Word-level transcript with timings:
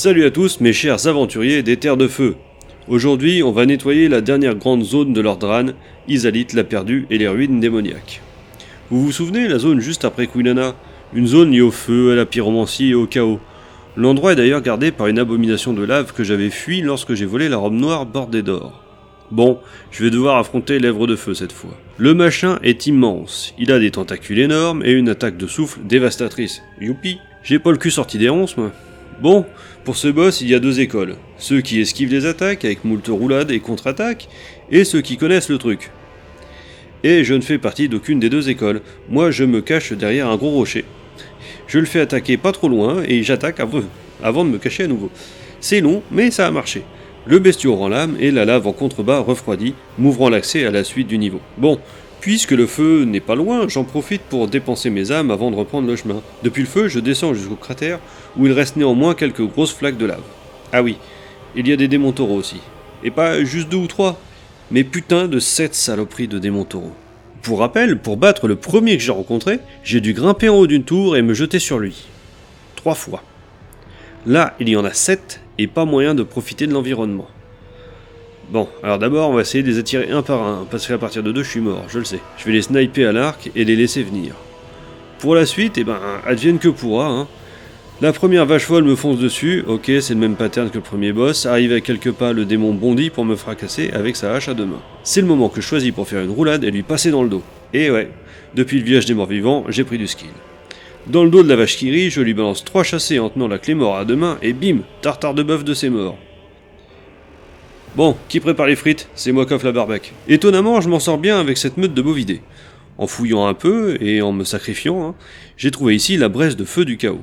Salut 0.00 0.26
à 0.26 0.30
tous 0.30 0.60
mes 0.60 0.72
chers 0.72 1.08
aventuriers 1.08 1.64
des 1.64 1.76
terres 1.76 1.96
de 1.96 2.06
feu. 2.06 2.36
Aujourd'hui, 2.86 3.42
on 3.42 3.50
va 3.50 3.66
nettoyer 3.66 4.08
la 4.08 4.20
dernière 4.20 4.54
grande 4.54 4.84
zone 4.84 5.12
de 5.12 5.20
l'Ordran, 5.20 5.70
Isalite 6.06 6.52
la 6.52 6.62
perdue 6.62 7.08
et 7.10 7.18
les 7.18 7.26
ruines 7.26 7.58
démoniaques. 7.58 8.22
Vous 8.90 9.02
vous 9.02 9.10
souvenez, 9.10 9.48
la 9.48 9.58
zone 9.58 9.80
juste 9.80 10.04
après 10.04 10.28
Quilana 10.28 10.76
Une 11.14 11.26
zone 11.26 11.50
liée 11.50 11.62
au 11.62 11.72
feu, 11.72 12.12
à 12.12 12.14
la 12.14 12.26
pyromancie 12.26 12.90
et 12.90 12.94
au 12.94 13.08
chaos. 13.08 13.40
L'endroit 13.96 14.34
est 14.34 14.36
d'ailleurs 14.36 14.62
gardé 14.62 14.92
par 14.92 15.08
une 15.08 15.18
abomination 15.18 15.72
de 15.72 15.82
lave 15.82 16.12
que 16.12 16.22
j'avais 16.22 16.50
fui 16.50 16.80
lorsque 16.80 17.14
j'ai 17.14 17.26
volé 17.26 17.48
la 17.48 17.56
robe 17.56 17.74
noire 17.74 18.06
bordée 18.06 18.42
d'or. 18.42 18.80
Bon, 19.32 19.58
je 19.90 20.04
vais 20.04 20.10
devoir 20.10 20.36
affronter 20.36 20.78
l'Èvre 20.78 21.08
de 21.08 21.16
Feu 21.16 21.34
cette 21.34 21.50
fois. 21.50 21.76
Le 21.96 22.14
machin 22.14 22.60
est 22.62 22.86
immense, 22.86 23.52
il 23.58 23.72
a 23.72 23.80
des 23.80 23.90
tentacules 23.90 24.38
énormes 24.38 24.84
et 24.84 24.92
une 24.92 25.08
attaque 25.08 25.36
de 25.36 25.48
souffle 25.48 25.80
dévastatrice. 25.82 26.62
Youpi 26.80 27.18
J'ai 27.42 27.58
pas 27.58 27.72
le 27.72 27.78
cul 27.78 27.90
sorti 27.90 28.16
des 28.18 28.28
ronces, 28.28 28.56
moi. 28.56 28.70
Bon, 29.20 29.44
pour 29.84 29.96
ce 29.96 30.06
boss, 30.06 30.40
il 30.42 30.48
y 30.48 30.54
a 30.54 30.60
deux 30.60 30.78
écoles. 30.78 31.16
Ceux 31.38 31.60
qui 31.60 31.80
esquivent 31.80 32.12
les 32.12 32.24
attaques 32.24 32.64
avec 32.64 32.84
moult 32.84 33.08
roulades 33.08 33.50
et 33.50 33.58
contre-attaques, 33.58 34.28
et 34.70 34.84
ceux 34.84 35.00
qui 35.00 35.16
connaissent 35.16 35.48
le 35.48 35.58
truc. 35.58 35.90
Et 37.02 37.24
je 37.24 37.34
ne 37.34 37.40
fais 37.40 37.58
partie 37.58 37.88
d'aucune 37.88 38.20
des 38.20 38.30
deux 38.30 38.48
écoles. 38.48 38.80
Moi, 39.08 39.32
je 39.32 39.44
me 39.44 39.60
cache 39.60 39.92
derrière 39.92 40.28
un 40.28 40.36
gros 40.36 40.50
rocher. 40.50 40.84
Je 41.66 41.80
le 41.80 41.84
fais 41.86 42.00
attaquer 42.00 42.36
pas 42.36 42.52
trop 42.52 42.68
loin 42.68 43.02
et 43.06 43.22
j'attaque 43.24 43.60
avant 43.60 44.44
de 44.44 44.50
me 44.50 44.58
cacher 44.58 44.84
à 44.84 44.88
nouveau. 44.88 45.10
C'est 45.60 45.80
long, 45.80 46.02
mais 46.12 46.30
ça 46.30 46.46
a 46.46 46.50
marché. 46.52 46.82
Le 47.26 47.40
bestiau 47.40 47.74
rend 47.74 47.88
l'âme 47.88 48.16
et 48.20 48.30
la 48.30 48.44
lave 48.44 48.66
en 48.66 48.72
contrebas 48.72 49.18
refroidit, 49.18 49.74
m'ouvrant 49.98 50.30
l'accès 50.30 50.64
à 50.64 50.70
la 50.70 50.84
suite 50.84 51.08
du 51.08 51.18
niveau. 51.18 51.40
Bon, 51.56 51.78
puisque 52.20 52.52
le 52.52 52.66
feu 52.66 53.04
n'est 53.04 53.20
pas 53.20 53.34
loin, 53.34 53.68
j'en 53.68 53.84
profite 53.84 54.22
pour 54.22 54.48
dépenser 54.48 54.90
mes 54.90 55.12
âmes 55.12 55.30
avant 55.30 55.50
de 55.50 55.56
reprendre 55.56 55.86
le 55.86 55.96
chemin. 55.96 56.22
Depuis 56.42 56.62
le 56.62 56.68
feu, 56.68 56.88
je 56.88 57.00
descends 57.00 57.34
jusqu'au 57.34 57.56
cratère 57.56 58.00
où 58.36 58.46
il 58.46 58.52
reste 58.52 58.76
néanmoins 58.76 59.14
quelques 59.14 59.46
grosses 59.46 59.74
flaques 59.74 59.98
de 59.98 60.06
lave. 60.06 60.22
Ah 60.72 60.82
oui, 60.82 60.96
il 61.56 61.68
y 61.68 61.72
a 61.72 61.76
des 61.76 61.88
démons 61.88 62.12
taureaux 62.12 62.36
aussi. 62.36 62.60
Et 63.04 63.10
pas 63.10 63.42
juste 63.44 63.68
deux 63.68 63.76
ou 63.76 63.86
trois, 63.86 64.20
mais 64.70 64.84
putain 64.84 65.28
de 65.28 65.38
sept 65.38 65.74
saloperies 65.74 66.28
de 66.28 66.38
démons 66.38 66.64
taureaux. 66.64 66.94
Pour 67.42 67.60
rappel, 67.60 67.98
pour 67.98 68.16
battre 68.16 68.48
le 68.48 68.56
premier 68.56 68.96
que 68.96 69.02
j'ai 69.02 69.12
rencontré, 69.12 69.60
j'ai 69.82 70.00
dû 70.00 70.12
grimper 70.12 70.48
en 70.48 70.56
haut 70.56 70.66
d'une 70.66 70.84
tour 70.84 71.16
et 71.16 71.22
me 71.22 71.34
jeter 71.34 71.58
sur 71.58 71.78
lui. 71.78 72.06
Trois 72.76 72.94
fois. 72.94 73.22
Là, 74.26 74.54
il 74.60 74.68
y 74.68 74.76
en 74.76 74.84
a 74.84 74.92
sept 74.92 75.40
et 75.56 75.66
pas 75.68 75.84
moyen 75.84 76.14
de 76.14 76.22
profiter 76.22 76.66
de 76.66 76.72
l'environnement. 76.72 77.28
Bon, 78.50 78.66
alors 78.82 78.98
d'abord, 78.98 79.28
on 79.28 79.34
va 79.34 79.42
essayer 79.42 79.62
de 79.62 79.68
les 79.68 79.78
attirer 79.78 80.10
un 80.10 80.22
par 80.22 80.42
un, 80.42 80.66
parce 80.70 80.86
qu'à 80.86 80.96
partir 80.96 81.22
de 81.22 81.32
deux, 81.32 81.42
je 81.42 81.50
suis 81.50 81.60
mort, 81.60 81.84
je 81.88 81.98
le 81.98 82.04
sais. 82.04 82.20
Je 82.38 82.44
vais 82.46 82.52
les 82.52 82.62
sniper 82.62 83.08
à 83.08 83.12
l'arc 83.12 83.50
et 83.54 83.64
les 83.64 83.76
laisser 83.76 84.02
venir. 84.02 84.34
Pour 85.18 85.34
la 85.34 85.44
suite, 85.44 85.76
eh 85.76 85.84
ben, 85.84 85.98
advienne 86.26 86.58
que 86.58 86.68
pourra, 86.68 87.08
hein. 87.08 87.28
La 88.00 88.12
première 88.12 88.46
vache 88.46 88.64
folle 88.64 88.84
me 88.84 88.94
fonce 88.94 89.18
dessus, 89.18 89.64
ok, 89.66 89.90
c'est 90.00 90.14
le 90.14 90.20
même 90.20 90.36
pattern 90.36 90.70
que 90.70 90.76
le 90.76 90.82
premier 90.82 91.12
boss, 91.12 91.46
arrive 91.46 91.72
à 91.72 91.80
quelques 91.80 92.12
pas, 92.12 92.32
le 92.32 92.44
démon 92.44 92.72
bondit 92.72 93.10
pour 93.10 93.24
me 93.24 93.34
fracasser 93.34 93.90
avec 93.90 94.14
sa 94.14 94.32
hache 94.32 94.48
à 94.48 94.54
deux 94.54 94.66
mains. 94.66 94.80
C'est 95.02 95.20
le 95.20 95.26
moment 95.26 95.48
que 95.48 95.60
je 95.60 95.66
choisis 95.66 95.90
pour 95.90 96.06
faire 96.06 96.22
une 96.22 96.30
roulade 96.30 96.62
et 96.62 96.70
lui 96.70 96.84
passer 96.84 97.10
dans 97.10 97.24
le 97.24 97.28
dos. 97.28 97.42
Et 97.74 97.90
ouais, 97.90 98.08
depuis 98.54 98.78
le 98.78 98.84
village 98.84 99.04
des 99.04 99.14
morts 99.14 99.26
vivants, 99.26 99.64
j'ai 99.68 99.82
pris 99.82 99.98
du 99.98 100.06
skill. 100.06 100.30
Dans 101.08 101.24
le 101.24 101.30
dos 101.30 101.42
de 101.42 101.48
la 101.48 101.56
vache 101.56 101.76
qui 101.76 102.08
je 102.08 102.20
lui 102.20 102.34
balance 102.34 102.64
trois 102.64 102.84
chassés 102.84 103.18
en 103.18 103.30
tenant 103.30 103.48
la 103.48 103.58
clé 103.58 103.74
mort 103.74 103.96
à 103.96 104.04
deux 104.04 104.16
mains 104.16 104.38
et 104.42 104.52
bim, 104.52 104.78
tartare 105.02 105.34
de 105.34 105.42
bœuf 105.42 105.64
de 105.64 105.74
ses 105.74 105.90
morts. 105.90 106.16
Bon, 107.98 108.16
qui 108.28 108.38
prépare 108.38 108.68
les 108.68 108.76
frites? 108.76 109.08
C'est 109.16 109.32
moi 109.32 109.44
coffre 109.44 109.64
la 109.64 109.72
barbac. 109.72 110.12
Étonnamment, 110.28 110.80
je 110.80 110.88
m'en 110.88 111.00
sors 111.00 111.18
bien 111.18 111.40
avec 111.40 111.58
cette 111.58 111.76
meute 111.76 111.94
de 111.94 112.00
bovidés. 112.00 112.42
En 112.96 113.08
fouillant 113.08 113.48
un 113.48 113.54
peu 113.54 114.00
et 114.00 114.22
en 114.22 114.30
me 114.30 114.44
sacrifiant, 114.44 115.04
hein, 115.04 115.14
j'ai 115.56 115.72
trouvé 115.72 115.96
ici 115.96 116.16
la 116.16 116.28
braise 116.28 116.54
de 116.54 116.62
feu 116.62 116.84
du 116.84 116.96
chaos. 116.96 117.22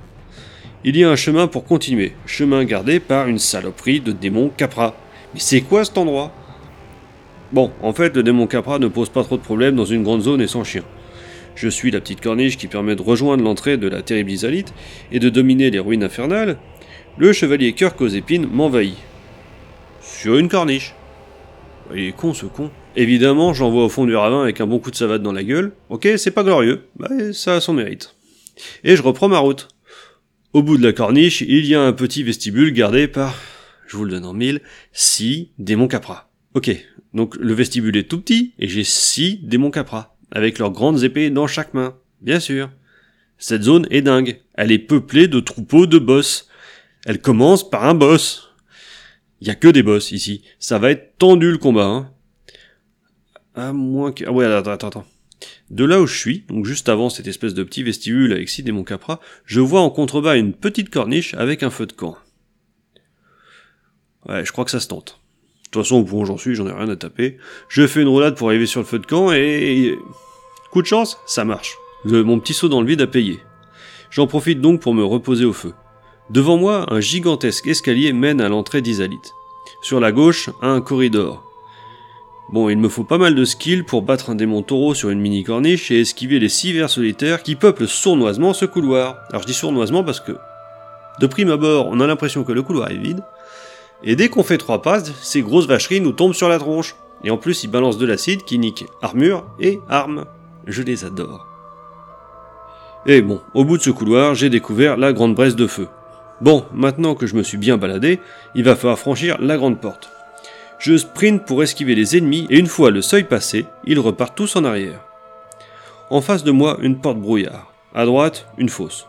Il 0.83 0.97
y 0.97 1.05
a 1.05 1.09
un 1.09 1.15
chemin 1.15 1.47
pour 1.47 1.63
continuer, 1.63 2.11
chemin 2.25 2.65
gardé 2.65 2.99
par 2.99 3.29
une 3.29 3.39
saloperie 3.39 4.01
de 4.01 4.11
démon 4.11 4.51
Capra. 4.57 4.97
Mais 5.33 5.39
c'est 5.39 5.61
quoi 5.61 5.85
cet 5.85 5.97
endroit? 5.97 6.33
Bon, 7.53 7.71
en 7.81 7.93
fait, 7.93 8.13
le 8.13 8.21
démon 8.21 8.45
Capra 8.45 8.77
ne 8.77 8.89
pose 8.89 9.07
pas 9.07 9.23
trop 9.23 9.37
de 9.37 9.41
problèmes 9.41 9.77
dans 9.77 9.85
une 9.85 10.03
grande 10.03 10.23
zone 10.23 10.41
et 10.41 10.47
sans 10.47 10.65
chien. 10.65 10.83
Je 11.55 11.69
suis 11.69 11.89
la 11.89 12.01
petite 12.01 12.19
corniche 12.19 12.57
qui 12.57 12.67
permet 12.67 12.97
de 12.97 13.01
rejoindre 13.01 13.45
l'entrée 13.45 13.77
de 13.77 13.87
la 13.87 14.01
terrible 14.01 14.31
Isalite 14.31 14.73
et 15.13 15.19
de 15.19 15.29
dominer 15.29 15.71
les 15.71 15.79
ruines 15.79 16.03
infernales. 16.03 16.57
Le 17.17 17.31
chevalier 17.31 17.71
Kirk 17.71 18.01
aux 18.01 18.09
épines 18.09 18.49
m'envahit. 18.51 18.97
Une 20.33 20.49
corniche. 20.49 20.95
Il 21.93 22.05
est 22.05 22.11
con 22.11 22.33
ce 22.33 22.47
con. 22.47 22.71
Évidemment, 22.95 23.53
j'envoie 23.53 23.85
au 23.85 23.89
fond 23.89 24.05
du 24.05 24.15
ravin 24.15 24.41
avec 24.41 24.59
un 24.59 24.65
bon 24.65 24.79
coup 24.79 24.89
de 24.89 24.95
savate 24.95 25.21
dans 25.21 25.31
la 25.31 25.43
gueule. 25.43 25.71
Ok, 25.89 26.07
c'est 26.17 26.31
pas 26.31 26.43
glorieux, 26.43 26.87
mais 26.97 27.31
ça 27.31 27.55
a 27.55 27.61
son 27.61 27.73
mérite. 27.73 28.15
Et 28.83 28.95
je 28.95 29.03
reprends 29.03 29.27
ma 29.27 29.37
route. 29.37 29.67
Au 30.53 30.63
bout 30.63 30.77
de 30.77 30.83
la 30.83 30.93
corniche, 30.93 31.41
il 31.41 31.65
y 31.67 31.75
a 31.75 31.81
un 31.81 31.93
petit 31.93 32.23
vestibule 32.23 32.73
gardé 32.73 33.07
par, 33.07 33.35
je 33.85 33.97
vous 33.97 34.03
le 34.03 34.11
donne 34.11 34.25
en 34.25 34.33
mille, 34.33 34.61
six 34.93 35.51
démons 35.59 35.87
capra. 35.87 36.31
Ok, 36.55 36.71
donc 37.13 37.35
le 37.35 37.53
vestibule 37.53 37.95
est 37.95 38.09
tout 38.09 38.19
petit 38.19 38.53
et 38.57 38.67
j'ai 38.67 38.83
six 38.83 39.39
démons 39.43 39.71
capra 39.71 40.15
avec 40.31 40.57
leurs 40.57 40.71
grandes 40.71 41.03
épées 41.03 41.29
dans 41.29 41.45
chaque 41.45 41.75
main, 41.75 41.95
bien 42.21 42.39
sûr. 42.39 42.71
Cette 43.37 43.63
zone 43.63 43.85
est 43.91 44.01
dingue, 44.01 44.41
elle 44.55 44.71
est 44.71 44.79
peuplée 44.79 45.27
de 45.27 45.39
troupeaux 45.39 45.85
de 45.85 45.99
boss. 45.99 46.49
Elle 47.05 47.21
commence 47.21 47.69
par 47.69 47.83
un 47.85 47.93
boss. 47.93 48.44
Il 49.41 49.47
y 49.47 49.51
a 49.51 49.55
que 49.55 49.67
des 49.67 49.83
boss 49.83 50.11
ici, 50.11 50.43
ça 50.59 50.79
va 50.79 50.91
être 50.91 51.17
tendu 51.17 51.51
le 51.51 51.57
combat. 51.57 51.85
Hein. 51.85 52.11
À 53.53 53.73
moins 53.73 54.11
que... 54.11 54.23
Ah 54.25 54.31
ouais, 54.31 54.45
attends, 54.45 54.71
attends, 54.71 54.87
attends. 54.87 55.05
De 55.69 55.83
là 55.83 56.01
où 56.01 56.07
je 56.07 56.17
suis, 56.17 56.45
donc 56.47 56.65
juste 56.65 56.89
avant 56.89 57.09
cette 57.09 57.27
espèce 57.27 57.53
de 57.53 57.63
petit 57.63 57.83
vestibule 57.83 58.31
avec 58.31 58.49
six 58.49 58.63
démons 58.63 58.83
capra, 58.83 59.19
je 59.45 59.59
vois 59.59 59.81
en 59.81 59.89
contrebas 59.89 60.37
une 60.37 60.53
petite 60.53 60.89
corniche 60.89 61.33
avec 61.33 61.63
un 61.63 61.69
feu 61.69 61.85
de 61.85 61.93
camp. 61.93 62.17
Ouais, 64.27 64.45
je 64.45 64.51
crois 64.51 64.65
que 64.65 64.71
ça 64.71 64.79
se 64.79 64.87
tente. 64.87 65.19
De 65.65 65.69
toute 65.71 65.83
façon, 65.83 65.97
au 65.97 66.03
point 66.03 66.21
où 66.21 66.25
j'en 66.25 66.37
suis, 66.37 66.55
j'en 66.55 66.67
ai 66.67 66.71
rien 66.71 66.89
à 66.89 66.95
taper. 66.95 67.37
Je 67.67 67.85
fais 67.85 68.01
une 68.01 68.07
roulade 68.07 68.35
pour 68.35 68.47
arriver 68.47 68.65
sur 68.65 68.79
le 68.79 68.85
feu 68.85 68.99
de 68.99 69.05
camp 69.05 69.31
et... 69.31 69.95
Coup 70.71 70.81
de 70.81 70.87
chance, 70.87 71.17
ça 71.25 71.45
marche. 71.45 71.75
mon 72.05 72.39
petit 72.39 72.53
saut 72.53 72.69
dans 72.69 72.81
le 72.81 72.87
vide 72.87 73.01
a 73.01 73.07
payé. 73.07 73.39
J'en 74.11 74.27
profite 74.27 74.61
donc 74.61 74.81
pour 74.81 74.93
me 74.93 75.03
reposer 75.03 75.45
au 75.45 75.53
feu. 75.53 75.73
Devant 76.29 76.57
moi, 76.57 76.85
un 76.91 76.99
gigantesque 76.99 77.67
escalier 77.67 78.11
mène 78.11 78.41
à 78.41 78.49
l'entrée 78.49 78.81
d'Isalite. 78.81 79.35
Sur 79.81 79.99
la 79.99 80.11
gauche, 80.11 80.49
un 80.61 80.81
corridor. 80.81 81.43
Bon, 82.51 82.67
il 82.69 82.77
me 82.77 82.89
faut 82.89 83.03
pas 83.03 83.19
mal 83.19 83.35
de 83.35 83.45
skill 83.45 83.83
pour 83.83 84.01
battre 84.01 84.31
un 84.31 84.35
démon 84.35 84.63
taureau 84.63 84.95
sur 84.95 85.09
une 85.09 85.19
mini 85.19 85.43
corniche 85.43 85.91
et 85.91 86.01
esquiver 86.01 86.39
les 86.39 86.49
six 86.49 86.73
vers 86.73 86.89
solitaires 86.89 87.43
qui 87.43 87.55
peuplent 87.55 87.87
sournoisement 87.87 88.53
ce 88.53 88.65
couloir. 88.65 89.17
Alors 89.29 89.43
je 89.43 89.47
dis 89.47 89.53
sournoisement 89.53 90.03
parce 90.03 90.19
que, 90.19 90.33
de 91.19 91.27
prime 91.27 91.51
abord, 91.51 91.87
on 91.89 91.99
a 91.99 92.07
l'impression 92.07 92.43
que 92.43 92.51
le 92.51 92.63
couloir 92.63 92.89
est 92.89 92.97
vide, 92.97 93.23
et 94.03 94.15
dès 94.15 94.29
qu'on 94.29 94.43
fait 94.43 94.57
trois 94.57 94.81
passes, 94.81 95.11
ces 95.21 95.41
grosses 95.41 95.67
vacheries 95.67 96.01
nous 96.01 96.11
tombent 96.11 96.33
sur 96.33 96.49
la 96.49 96.59
tronche. 96.59 96.95
Et 97.23 97.31
en 97.31 97.37
plus, 97.37 97.63
ils 97.63 97.69
balancent 97.69 97.97
de 97.97 98.05
l'acide 98.05 98.43
qui 98.43 98.59
nique 98.59 98.85
armure 99.01 99.45
et 99.59 99.79
armes. 99.89 100.25
Je 100.67 100.83
les 100.83 101.05
adore. 101.05 101.47
Et 103.07 103.21
bon, 103.21 103.41
au 103.53 103.63
bout 103.63 103.77
de 103.77 103.83
ce 103.83 103.89
couloir, 103.89 104.35
j'ai 104.35 104.49
découvert 104.49 104.97
la 104.97 105.13
grande 105.13 105.33
braise 105.33 105.55
de 105.55 105.67
feu. 105.67 105.87
Bon, 106.41 106.65
maintenant 106.73 107.15
que 107.15 107.27
je 107.27 107.35
me 107.35 107.43
suis 107.43 107.57
bien 107.57 107.77
baladé, 107.77 108.19
il 108.55 108.63
va 108.63 108.75
falloir 108.75 108.99
franchir 108.99 109.37
la 109.39 109.57
grande 109.57 109.79
porte. 109.79 110.09
Je 110.79 110.97
sprint 110.97 111.45
pour 111.45 111.63
esquiver 111.63 111.95
les 111.95 112.17
ennemis 112.17 112.47
et 112.49 112.59
une 112.59 112.67
fois 112.67 112.91
le 112.91 113.01
seuil 113.01 113.23
passé, 113.23 113.65
ils 113.85 113.99
repartent 113.99 114.35
tous 114.35 114.55
en 114.55 114.65
arrière. 114.65 114.99
En 116.09 116.21
face 116.21 116.43
de 116.43 116.51
moi, 116.51 116.77
une 116.81 116.99
porte 116.99 117.17
brouillard. 117.17 117.71
À 117.93 118.05
droite, 118.05 118.47
une 118.57 118.69
fosse. 118.69 119.07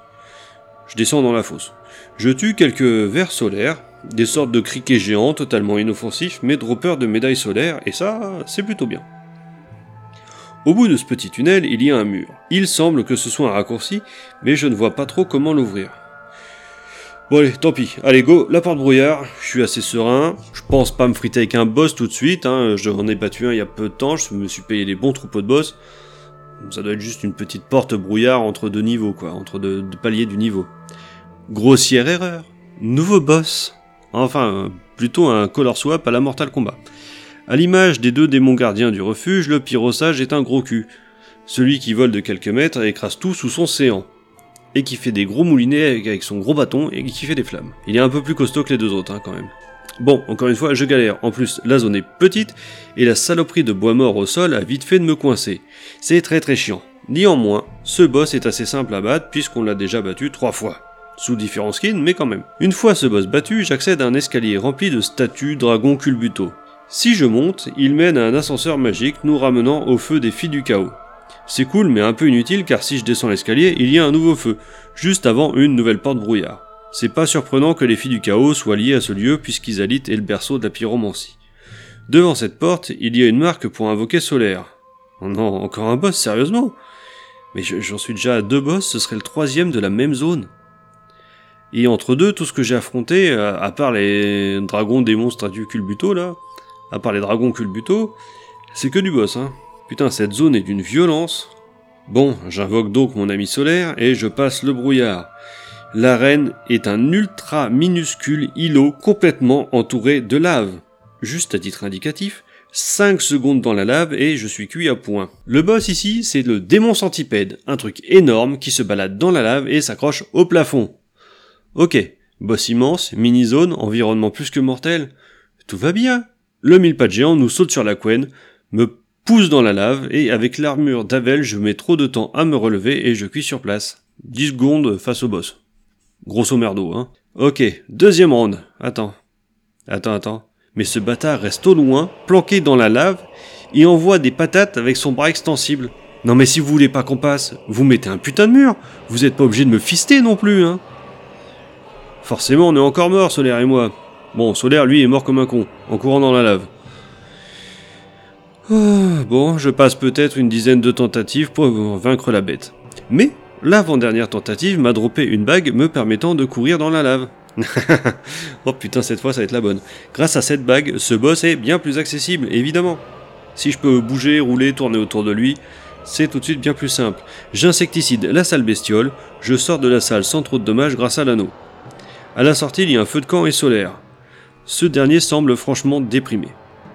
Je 0.87 0.94
descends 0.94 1.23
dans 1.23 1.32
la 1.32 1.43
fosse. 1.43 1.73
Je 2.17 2.31
tue 2.31 2.55
quelques 2.55 2.82
vers 2.82 3.32
solaires, 3.32 3.82
des 4.05 4.26
sortes 4.26 4.52
de 4.52 4.61
criquets 4.61 5.00
géants 5.00 5.34
totalement 5.34 5.78
inoffensifs, 5.78 6.38
mais 6.43 6.56
droppers 6.56 6.96
de 6.96 7.06
médailles 7.06 7.37
solaires, 7.37 7.81
et 7.84 7.93
ça, 7.93 8.20
c'est 8.46 8.62
plutôt 8.62 8.87
bien. 8.87 9.02
Au 10.64 10.75
bout 10.75 10.87
de 10.88 10.96
ce 10.96 11.05
petit 11.05 11.31
tunnel, 11.31 11.64
il 11.64 11.82
y 11.82 11.90
a 11.90 11.96
un 11.96 12.05
mur. 12.05 12.28
Il 12.50 12.69
semble 12.69 13.05
que 13.05 13.17
ce 13.17 13.31
soit 13.31 13.49
un 13.49 13.52
raccourci, 13.52 14.02
mais 14.43 14.56
je 14.56 14.69
ne 14.69 14.75
vois 14.75 14.94
pas 14.94 15.06
trop 15.06 15.25
comment 15.25 15.52
l'ouvrir. 15.52 15.90
Bon 17.28 17.38
allez, 17.38 17.50
tant 17.50 17.73
pis. 17.73 17.96
Allez, 18.05 18.23
go, 18.23 18.46
la 18.50 18.61
porte 18.61 18.78
brouillard, 18.78 19.25
je 19.43 19.49
suis 19.49 19.62
assez 19.64 19.81
serein. 19.81 20.37
Je 20.52 20.61
pense 20.69 20.96
pas 20.96 21.08
me 21.08 21.12
friter 21.12 21.40
avec 21.40 21.56
un 21.56 21.67
boss 21.67 21.96
tout 21.96 22.06
de 22.06 22.12
suite, 22.12 22.46
hein. 22.46 22.76
j'en 22.76 23.08
ai 23.08 23.17
battu 23.17 23.49
un 23.49 23.52
il 23.52 23.56
y 23.56 23.61
a 23.61 23.67
peu 23.67 23.88
de 23.88 23.94
temps, 23.94 24.17
je 24.17 24.32
me 24.32 24.46
suis 24.46 24.62
payé 24.62 24.84
des 24.84 24.94
bons 24.94 25.12
troupeaux 25.12 25.43
de 25.43 25.49
boss. 25.49 25.76
Ça 26.70 26.82
doit 26.82 26.93
être 26.93 27.00
juste 27.00 27.25
une 27.25 27.32
petite 27.32 27.64
porte 27.64 27.96
brouillard 27.96 28.43
entre 28.43 28.69
deux 28.69 28.81
niveaux, 28.81 29.12
quoi, 29.12 29.32
entre 29.32 29.58
deux, 29.58 29.84
paliers 30.00 30.26
du 30.26 30.37
niveau. 30.37 30.67
Grossière 31.50 32.06
erreur. 32.06 32.44
Nouveau 32.81 33.20
boss. 33.20 33.75
Enfin, 34.12 34.70
plutôt 34.96 35.26
un 35.26 35.49
color 35.49 35.76
swap 35.76 36.06
à 36.06 36.12
la 36.12 36.20
Mortal 36.20 36.52
Kombat. 36.52 36.78
À 37.49 37.56
l'image 37.56 38.00
des 38.00 38.12
deux 38.12 38.28
démons 38.28 38.55
gardiens 38.55 38.93
du 38.93 39.02
refuge, 39.02 39.49
le 39.49 39.58
pyrossage 39.58 40.20
est 40.20 40.32
un 40.32 40.43
gros 40.43 40.62
cul. 40.62 40.87
Celui 41.44 41.81
qui 41.81 41.93
vole 41.93 42.12
de 42.12 42.20
quelques 42.20 42.46
mètres 42.46 42.84
écrase 42.84 43.19
tout 43.19 43.34
sous 43.34 43.50
son 43.50 43.67
séant. 43.67 44.06
Et 44.76 44.82
qui 44.82 44.96
fait 44.96 45.11
des 45.11 45.25
gros 45.25 45.43
moulinets 45.43 46.02
avec 46.06 46.23
son 46.23 46.38
gros 46.38 46.52
bâton 46.52 46.90
et 46.93 47.02
qui 47.02 47.25
fait 47.25 47.34
des 47.34 47.44
flammes. 47.44 47.73
Il 47.87 47.96
est 47.96 48.00
un 48.00 48.11
peu 48.11 48.23
plus 48.23 48.34
costaud 48.34 48.62
que 48.62 48.75
les 48.75 48.78
deux 48.78 48.93
autres, 48.93 49.11
hein, 49.11 49.23
quand 49.25 49.32
même. 49.32 49.49
Bon, 50.00 50.23
encore 50.28 50.49
une 50.49 50.55
fois, 50.55 50.75
je 50.75 50.84
galère. 50.84 51.17
En 51.23 51.31
plus, 51.31 51.62
la 51.64 51.78
zone 51.78 51.96
est 51.96 52.05
petite 52.19 52.55
et 52.99 53.06
la 53.06 53.14
saloperie 53.14 53.64
de 53.64 53.73
bois 53.73 53.94
mort 53.94 54.17
au 54.17 54.26
sol 54.26 54.52
a 54.52 54.61
vite 54.61 54.84
fait 54.84 54.99
de 54.99 55.05
me 55.05 55.17
coincer. 55.17 55.62
C'est 56.02 56.20
très 56.20 56.40
très 56.40 56.56
chiant. 56.56 56.82
Néanmoins, 57.08 57.64
ce 57.84 58.02
boss 58.02 58.34
est 58.34 58.44
assez 58.44 58.67
simple 58.67 58.94
à 58.94 59.00
battre 59.00 59.31
puisqu'on 59.31 59.62
l'a 59.62 59.75
déjà 59.75 60.02
battu 60.02 60.31
trois 60.31 60.52
fois. 60.52 60.82
sous 61.17 61.37
différents 61.37 61.73
skins, 61.73 62.02
mais 62.02 62.12
quand 62.12 62.26
même. 62.26 62.44
Une 62.61 62.73
fois 62.73 62.94
ce 62.94 63.06
boss 63.06 63.26
battu, 63.26 63.64
j'accède 63.64 64.02
à 64.02 64.06
un 64.06 64.12
escalier 64.12 64.58
rempli 64.58 64.90
de 64.90 65.00
statues 65.00 65.56
dragons 65.56 65.96
culbuto. 65.96 66.52
Si 66.88 67.14
je 67.14 67.25
monte, 67.25 67.70
il 67.78 67.94
mène 67.94 68.19
à 68.19 68.26
un 68.26 68.34
ascenseur 68.34 68.76
magique 68.76 69.17
nous 69.25 69.38
ramenant 69.38 69.88
au 69.88 69.96
feu 69.96 70.20
des 70.20 70.31
filles 70.31 70.50
du 70.50 70.62
chaos. 70.62 70.93
C'est 71.46 71.64
cool 71.64 71.88
mais 71.88 72.00
un 72.00 72.12
peu 72.12 72.28
inutile 72.28 72.64
car 72.64 72.82
si 72.82 72.98
je 72.98 73.04
descends 73.04 73.28
l'escalier, 73.28 73.75
il 73.78 73.90
y 73.90 73.98
a 73.98 74.04
un 74.04 74.10
nouveau 74.10 74.34
feu, 74.34 74.58
juste 74.94 75.26
avant 75.26 75.54
une 75.54 75.76
nouvelle 75.76 76.00
porte 76.00 76.19
brouillard. 76.19 76.62
C'est 76.93 77.12
pas 77.12 77.26
surprenant 77.26 77.75
que 77.75 77.84
les 77.84 77.96
filles 77.96 78.12
du 78.12 78.20
chaos 78.20 78.54
soient 78.54 78.76
liées 78.76 78.94
à 78.94 79.00
ce 79.00 79.12
lieu 79.12 79.38
puisqu'Isalit 79.38 80.02
est 80.08 80.16
le 80.16 80.22
berceau 80.22 80.58
de 80.58 80.64
la 80.64 80.70
pyromancie. 80.70 81.38
Devant 82.08 82.34
cette 82.34 82.58
porte, 82.58 82.90
il 83.00 83.16
y 83.16 83.22
a 83.22 83.26
une 83.26 83.38
marque 83.38 83.69
pour 83.69 83.90
invoquer 83.90 84.20
solaire. 84.20 84.64
Oh 85.20 85.28
non, 85.28 85.62
encore 85.62 85.88
un 85.88 85.96
boss, 85.96 86.16
sérieusement? 86.16 86.72
Mais 87.54 87.62
j'en 87.62 87.99
suis 87.99 88.14
déjà 88.14 88.37
à 88.37 88.42
deux 88.42 88.60
boss, 88.60 88.87
ce 88.87 88.99
serait 88.99 89.16
le 89.16 89.22
troisième 89.22 89.70
de 89.70 89.81
la 89.81 89.90
même 89.90 90.14
zone. 90.14 90.49
Et 91.72 91.87
entre 91.87 92.14
deux, 92.14 92.32
tout 92.32 92.44
ce 92.44 92.52
que 92.52 92.62
j'ai 92.62 92.76
affronté, 92.76 93.32
à 93.32 93.70
part 93.72 93.92
les 93.92 94.60
dragons, 94.60 95.02
démons, 95.02 95.31
statues, 95.31 95.66
culbuto, 95.66 96.14
là, 96.14 96.34
à 96.92 96.99
part 96.99 97.12
les 97.12 97.20
dragons 97.20 97.52
culbuto, 97.52 98.14
c'est 98.75 98.90
que 98.90 98.99
du 98.99 99.10
boss, 99.10 99.37
hein. 99.37 99.52
Putain, 99.88 100.11
cette 100.11 100.33
zone 100.33 100.56
est 100.56 100.62
d'une 100.62 100.83
violence. 100.83 101.49
Bon, 102.09 102.37
j'invoque 102.49 102.91
donc 102.91 103.15
mon 103.15 103.29
ami 103.29 103.47
solaire 103.47 103.94
et 103.99 104.15
je 104.15 104.27
passe 104.27 104.65
le 104.65 104.73
brouillard. 104.73 105.29
L'arène 105.94 106.53
est 106.69 106.88
un 106.88 107.12
ultra 107.12 107.71
minuscule 107.71 108.50
îlot 108.56 108.93
complètement 108.93 109.69
entouré 109.73 110.21
de 110.21 110.37
lave. 110.37 110.81
Juste 111.23 111.55
à 111.55 111.61
titre 111.61 111.85
indicatif, 111.85 112.43
5 112.73 113.23
secondes 113.23 113.62
dans 113.62 113.73
la 113.73 113.85
lave 113.85 114.12
et 114.12 114.37
je 114.37 114.49
suis 114.49 114.67
cuit 114.67 114.88
à 114.88 114.97
point. 114.97 115.31
Le 115.47 115.62
boss 115.62 115.88
ici, 115.88 116.25
c'est 116.25 116.43
le 116.43 116.61
démon 116.61 116.93
centipède, 116.93 117.59
un 117.69 117.77
truc 117.77 118.00
énorme 118.09 118.59
qui 118.59 118.73
se 118.73 118.83
balade 118.83 119.19
dans 119.19 119.31
la 119.31 119.43
lave 119.43 119.69
et 119.69 119.81
s'accroche 119.81 120.25
au 120.33 120.47
plafond. 120.47 120.97
Ok, 121.75 121.97
boss 122.41 122.69
immense, 122.69 123.12
mini-zone, 123.12 123.73
environnement 123.73 124.33
plus 124.33 124.50
que 124.50 124.61
mortel, 124.61 125.11
tout 125.69 125.79
va 125.79 125.93
bien. 125.93 126.25
Le 126.61 126.79
mille 126.79 126.97
pas 126.97 127.09
géant 127.09 127.37
nous 127.37 127.49
saute 127.49 127.71
sur 127.71 127.85
la 127.85 127.94
couenne, 127.94 128.29
me 128.73 128.99
pousse 129.26 129.50
dans 129.50 129.61
la 129.61 129.73
lave 129.73 130.06
et 130.12 130.31
avec 130.31 130.56
l'armure 130.56 131.05
d'Avel 131.05 131.43
je 131.43 131.58
mets 131.58 131.75
trop 131.75 131.96
de 131.96 132.06
temps 132.06 132.31
à 132.32 132.44
me 132.44 132.56
relever 132.56 133.08
et 133.08 133.14
je 133.17 133.26
cuis 133.26 133.43
sur 133.43 133.61
place. 133.61 134.05
10 134.25 134.49
secondes 134.49 134.99
face 134.99 135.25
au 135.25 135.28
boss. 135.28 135.61
Grosso 136.26 136.56
merdo, 136.56 136.94
hein. 136.94 137.08
Ok, 137.34 137.62
deuxième 137.88 138.32
round. 138.32 138.61
Attends. 138.81 139.12
Attends, 139.88 140.14
attends. 140.14 140.49
Mais 140.76 140.84
ce 140.84 141.00
bâtard 141.00 141.40
reste 141.40 141.67
au 141.67 141.75
loin, 141.75 142.08
planqué 142.26 142.61
dans 142.61 142.76
la 142.76 142.88
lave, 142.88 143.20
et 143.75 143.84
envoie 143.84 144.19
des 144.19 144.31
patates 144.31 144.76
avec 144.76 144.96
son 144.96 145.12
bras 145.12 145.28
extensible. 145.28 145.90
Non 146.25 146.37
mais 146.37 146.46
si 146.46 146.61
vous 146.61 146.69
voulez 146.69 146.88
pas 146.88 147.02
qu'on 147.02 147.17
passe, 147.17 147.56
vous 147.67 147.84
mettez 147.84 148.08
un 148.08 148.19
putain 148.19 148.46
de 148.46 148.52
mur. 148.52 148.76
Vous 149.08 149.25
êtes 149.25 149.34
pas 149.34 149.44
obligé 149.44 149.64
de 149.64 149.70
me 149.70 149.81
fister 149.81 150.23
non 150.23 150.37
plus, 150.37 150.64
hein. 150.64 150.78
Forcément, 152.23 152.69
on 152.69 152.76
est 152.76 152.81
encore 152.81 153.11
mort, 153.11 153.32
Solaire 153.32 153.58
et 153.58 153.64
moi. 153.64 153.93
Bon, 154.37 154.55
Solaire, 154.55 154.87
lui, 154.87 155.02
est 155.02 155.06
mort 155.08 155.25
comme 155.25 155.38
un 155.40 155.46
con, 155.46 155.67
en 155.90 155.99
courant 155.99 156.20
dans 156.20 156.32
la 156.32 156.43
lave. 156.43 156.67
Ah, 158.68 159.22
bon, 159.28 159.58
je 159.58 159.70
passe 159.70 159.94
peut-être 159.94 160.36
une 160.36 160.48
dizaine 160.48 160.80
de 160.80 160.90
tentatives 160.90 161.52
pour 161.52 161.68
vaincre 161.98 162.32
la 162.32 162.40
bête. 162.40 162.72
Mais 163.10 163.30
l'avant-dernière 163.62 164.28
tentative 164.28 164.80
m'a 164.80 164.92
droppé 164.92 165.22
une 165.22 165.44
bague 165.44 165.72
me 165.72 165.88
permettant 165.88 166.34
de 166.34 166.44
courir 166.44 166.76
dans 166.76 166.90
la 166.90 167.04
lave. 167.04 167.28
oh 168.64 168.72
putain, 168.72 169.02
cette 169.02 169.20
fois 169.20 169.32
ça 169.32 169.40
va 169.40 169.44
être 169.44 169.52
la 169.52 169.60
bonne. 169.60 169.78
Grâce 170.12 170.34
à 170.34 170.42
cette 170.42 170.64
bague, 170.64 170.96
ce 170.96 171.14
boss 171.14 171.44
est 171.44 171.54
bien 171.54 171.78
plus 171.78 171.98
accessible, 171.98 172.48
évidemment. 172.50 172.98
Si 173.54 173.70
je 173.70 173.78
peux 173.78 174.00
bouger, 174.00 174.40
rouler, 174.40 174.72
tourner 174.72 174.98
autour 174.98 175.22
de 175.22 175.30
lui, 175.30 175.56
c'est 176.02 176.26
tout 176.26 176.40
de 176.40 176.44
suite 176.44 176.60
bien 176.60 176.74
plus 176.74 176.88
simple. 176.88 177.22
J'insecticide 177.52 178.24
la 178.24 178.42
salle 178.42 178.62
bestiole, 178.64 179.12
je 179.40 179.54
sors 179.54 179.78
de 179.78 179.86
la 179.86 180.00
salle 180.00 180.24
sans 180.24 180.42
trop 180.42 180.58
de 180.58 180.64
dommages 180.64 180.96
grâce 180.96 181.18
à 181.18 181.24
l'anneau. 181.24 181.50
À 182.34 182.42
la 182.42 182.54
sortie, 182.54 182.82
il 182.82 182.90
y 182.90 182.96
a 182.96 183.00
un 183.00 183.06
feu 183.06 183.20
de 183.20 183.26
camp 183.26 183.46
et 183.46 183.52
solaire. 183.52 183.92
Ce 184.64 184.86
dernier 184.86 185.20
semble 185.20 185.56
franchement 185.56 186.00
déprimé. 186.00 186.48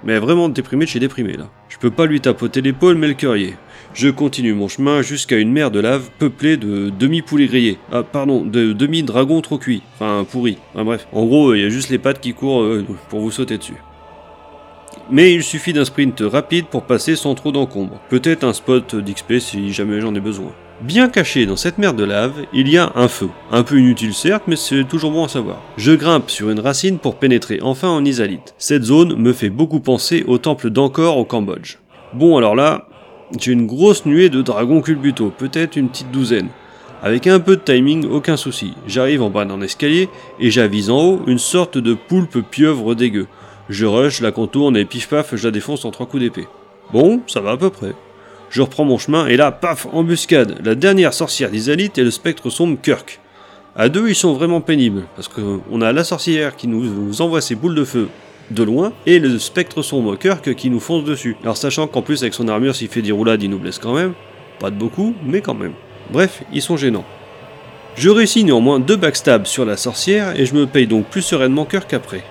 Mais 0.04 0.18
vraiment 0.18 0.50
déprimé 0.50 0.86
de 0.86 0.90
chez 0.90 1.00
déprimé 1.00 1.34
là. 1.34 1.50
Je 1.70 1.78
peux 1.78 1.92
pas 1.92 2.06
lui 2.06 2.22
tapoter 2.22 2.62
l'épaule, 2.62 2.98
mais 2.98 3.08
le 3.08 3.14
curier. 3.14 3.56
Je 3.94 4.10
continue 4.10 4.54
mon 4.54 4.68
chemin 4.68 5.02
jusqu'à 5.02 5.38
une 5.38 5.52
mer 5.52 5.70
de 5.70 5.80
lave 5.80 6.10
peuplée 6.18 6.58
de 6.58 6.90
demi-poulets 6.90 7.48
grillés. 7.48 7.78
Ah, 7.92 8.04
pardon, 8.04 8.44
de 8.44 8.74
demi-dragons 8.74 9.42
trop 9.42 9.58
cuits. 9.58 9.84
Enfin, 9.96 10.26
pourris. 10.30 10.58
Enfin 10.74 10.86
bref. 10.86 11.08
En 11.12 11.26
gros, 11.26 11.54
il 11.54 11.62
y 11.62 11.66
a 11.66 11.70
juste 11.70 11.90
les 11.90 11.98
pattes 11.98 12.22
qui 12.22 12.34
courent 12.34 12.64
euh, 12.64 12.86
pour 13.10 13.20
vous 13.20 13.32
sauter 13.32 13.58
dessus. 13.58 13.76
Mais 15.10 15.34
il 15.34 15.44
suffit 15.44 15.74
d'un 15.74 15.86
sprint 15.86 16.22
rapide 16.22 16.68
pour 16.68 16.84
passer 16.84 17.16
sans 17.16 17.36
trop 17.36 17.52
d'encombre. 17.52 18.00
Peut-être 18.10 18.44
un 18.44 18.54
spot 18.54 18.96
d'XP 18.96 19.40
si 19.40 19.74
jamais 19.74 20.00
j'en 20.00 20.16
ai 20.16 20.20
besoin. 20.22 20.54
Bien 20.82 21.10
caché 21.10 21.46
dans 21.46 21.58
cette 21.58 21.78
mer 21.78 21.94
de 21.94 22.04
lave, 22.04 22.48
il 22.54 22.68
y 22.68 22.76
a 22.80 22.92
un 22.96 23.08
feu. 23.08 23.30
Un 23.52 23.62
peu 23.62 23.78
inutile 23.78 24.16
certes, 24.16 24.46
mais 24.48 24.56
c'est 24.56 24.84
toujours 24.84 25.12
bon 25.12 25.26
à 25.26 25.28
savoir. 25.28 25.62
Je 25.78 25.92
grimpe 25.92 26.32
sur 26.32 26.50
une 26.50 26.60
racine 26.60 26.98
pour 26.98 27.18
pénétrer 27.18 27.60
enfin 27.62 27.90
en 27.90 28.04
Isalite. 28.04 28.56
Cette 28.58 28.86
zone 28.86 29.16
me 29.16 29.32
fait 29.32 29.52
beaucoup 29.52 29.80
penser 29.80 30.24
au 30.28 30.40
temple 30.40 30.72
d'Angkor 30.72 31.18
au 31.18 31.24
Cambodge. 31.24 31.78
Bon 32.16 32.36
alors 32.36 32.56
là, 32.56 32.88
j'ai 33.40 33.52
une 33.52 33.68
grosse 33.68 34.08
nuée 34.08 34.30
de 34.30 34.42
dragons 34.42 34.82
culbuto, 34.82 35.30
peut-être 35.30 35.76
une 35.76 35.90
petite 35.90 36.10
douzaine. 36.10 36.50
Avec 37.04 37.28
un 37.28 37.40
peu 37.40 37.58
de 37.58 37.62
timing, 37.62 38.08
aucun 38.10 38.36
souci. 38.36 38.74
J'arrive 38.88 39.22
en 39.22 39.30
bas 39.30 39.46
d'un 39.46 39.62
escalier 39.62 40.10
et 40.40 40.50
j'avise 40.50 40.90
en 40.90 41.00
haut 41.00 41.22
une 41.28 41.38
sorte 41.38 41.78
de 41.78 41.94
poulpe 41.94 42.40
pieuvre 42.50 42.96
dégueu. 42.96 43.28
Je 43.70 43.86
rush, 43.86 44.20
la 44.20 44.32
contourne 44.32 44.76
et 44.76 44.86
pif 44.86 45.10
paf, 45.10 45.36
je 45.36 45.48
la 45.48 45.52
défonce 45.52 45.86
en 45.86 45.92
trois 45.92 46.08
coups 46.08 46.24
d'épée. 46.24 46.48
Bon, 46.92 47.22
ça 47.28 47.40
va 47.40 47.52
à 47.52 47.58
peu 47.58 47.70
près. 47.70 47.94
Je 48.52 48.62
reprends 48.62 48.84
mon 48.84 48.98
chemin 48.98 49.28
et 49.28 49.38
là, 49.38 49.50
paf, 49.54 49.88
embuscade. 49.94 50.58
La 50.66 50.76
dernière 50.76 51.14
sorcière 51.14 51.50
d'Isalit 51.50 51.92
et 51.96 52.04
le 52.04 52.12
spectre 52.12 52.50
sombre 52.50 52.78
Kirk. 52.82 53.22
À 53.78 53.88
deux, 53.88 54.10
ils 54.10 54.16
sont 54.16 54.34
vraiment 54.34 54.60
pénibles, 54.60 55.04
parce 55.16 55.30
qu'on 55.30 55.80
a 55.80 55.94
la 55.94 56.04
sorcière 56.04 56.58
qui 56.58 56.68
nous 56.68 57.22
envoie 57.22 57.40
ses 57.40 57.56
boules 57.56 57.76
de 57.76 57.86
feu 57.86 58.10
de 58.50 58.64
loin, 58.64 58.92
et 59.06 59.20
le 59.20 59.40
spectre 59.40 59.82
sombre 59.82 60.18
Kirk 60.18 60.54
qui 60.56 60.70
nous 60.70 60.82
fonce 60.82 61.06
dessus. 61.06 61.38
Alors 61.44 61.56
sachant 61.56 61.88
qu'en 61.88 62.02
plus 62.02 62.24
avec 62.24 62.34
son 62.34 62.50
armure, 62.50 62.76
s'il 62.76 62.90
fait 62.90 63.02
des 63.02 63.14
roulades, 63.14 63.42
il 63.42 63.50
nous 63.50 63.58
blesse 63.58 63.80
quand 63.80 63.94
même. 63.94 64.12
Pas 64.60 64.70
de 64.70 64.76
beaucoup, 64.76 65.16
mais 65.26 65.40
quand 65.40 65.54
même. 65.54 65.72
Bref, 66.12 66.44
ils 66.52 66.62
sont 66.62 66.76
gênants. 66.76 67.06
Je 67.96 68.10
réussis 68.10 68.44
néanmoins 68.44 68.82
deux 68.82 68.98
backstabs 68.98 69.46
sur 69.46 69.64
la 69.64 69.78
sorcière, 69.78 70.38
et 70.38 70.46
je 70.46 70.56
me 70.56 70.68
paye 70.68 70.88
donc 70.88 71.06
plus 71.06 71.22
sereinement 71.22 71.64
Kirk 71.64 71.94
après. 71.94 72.26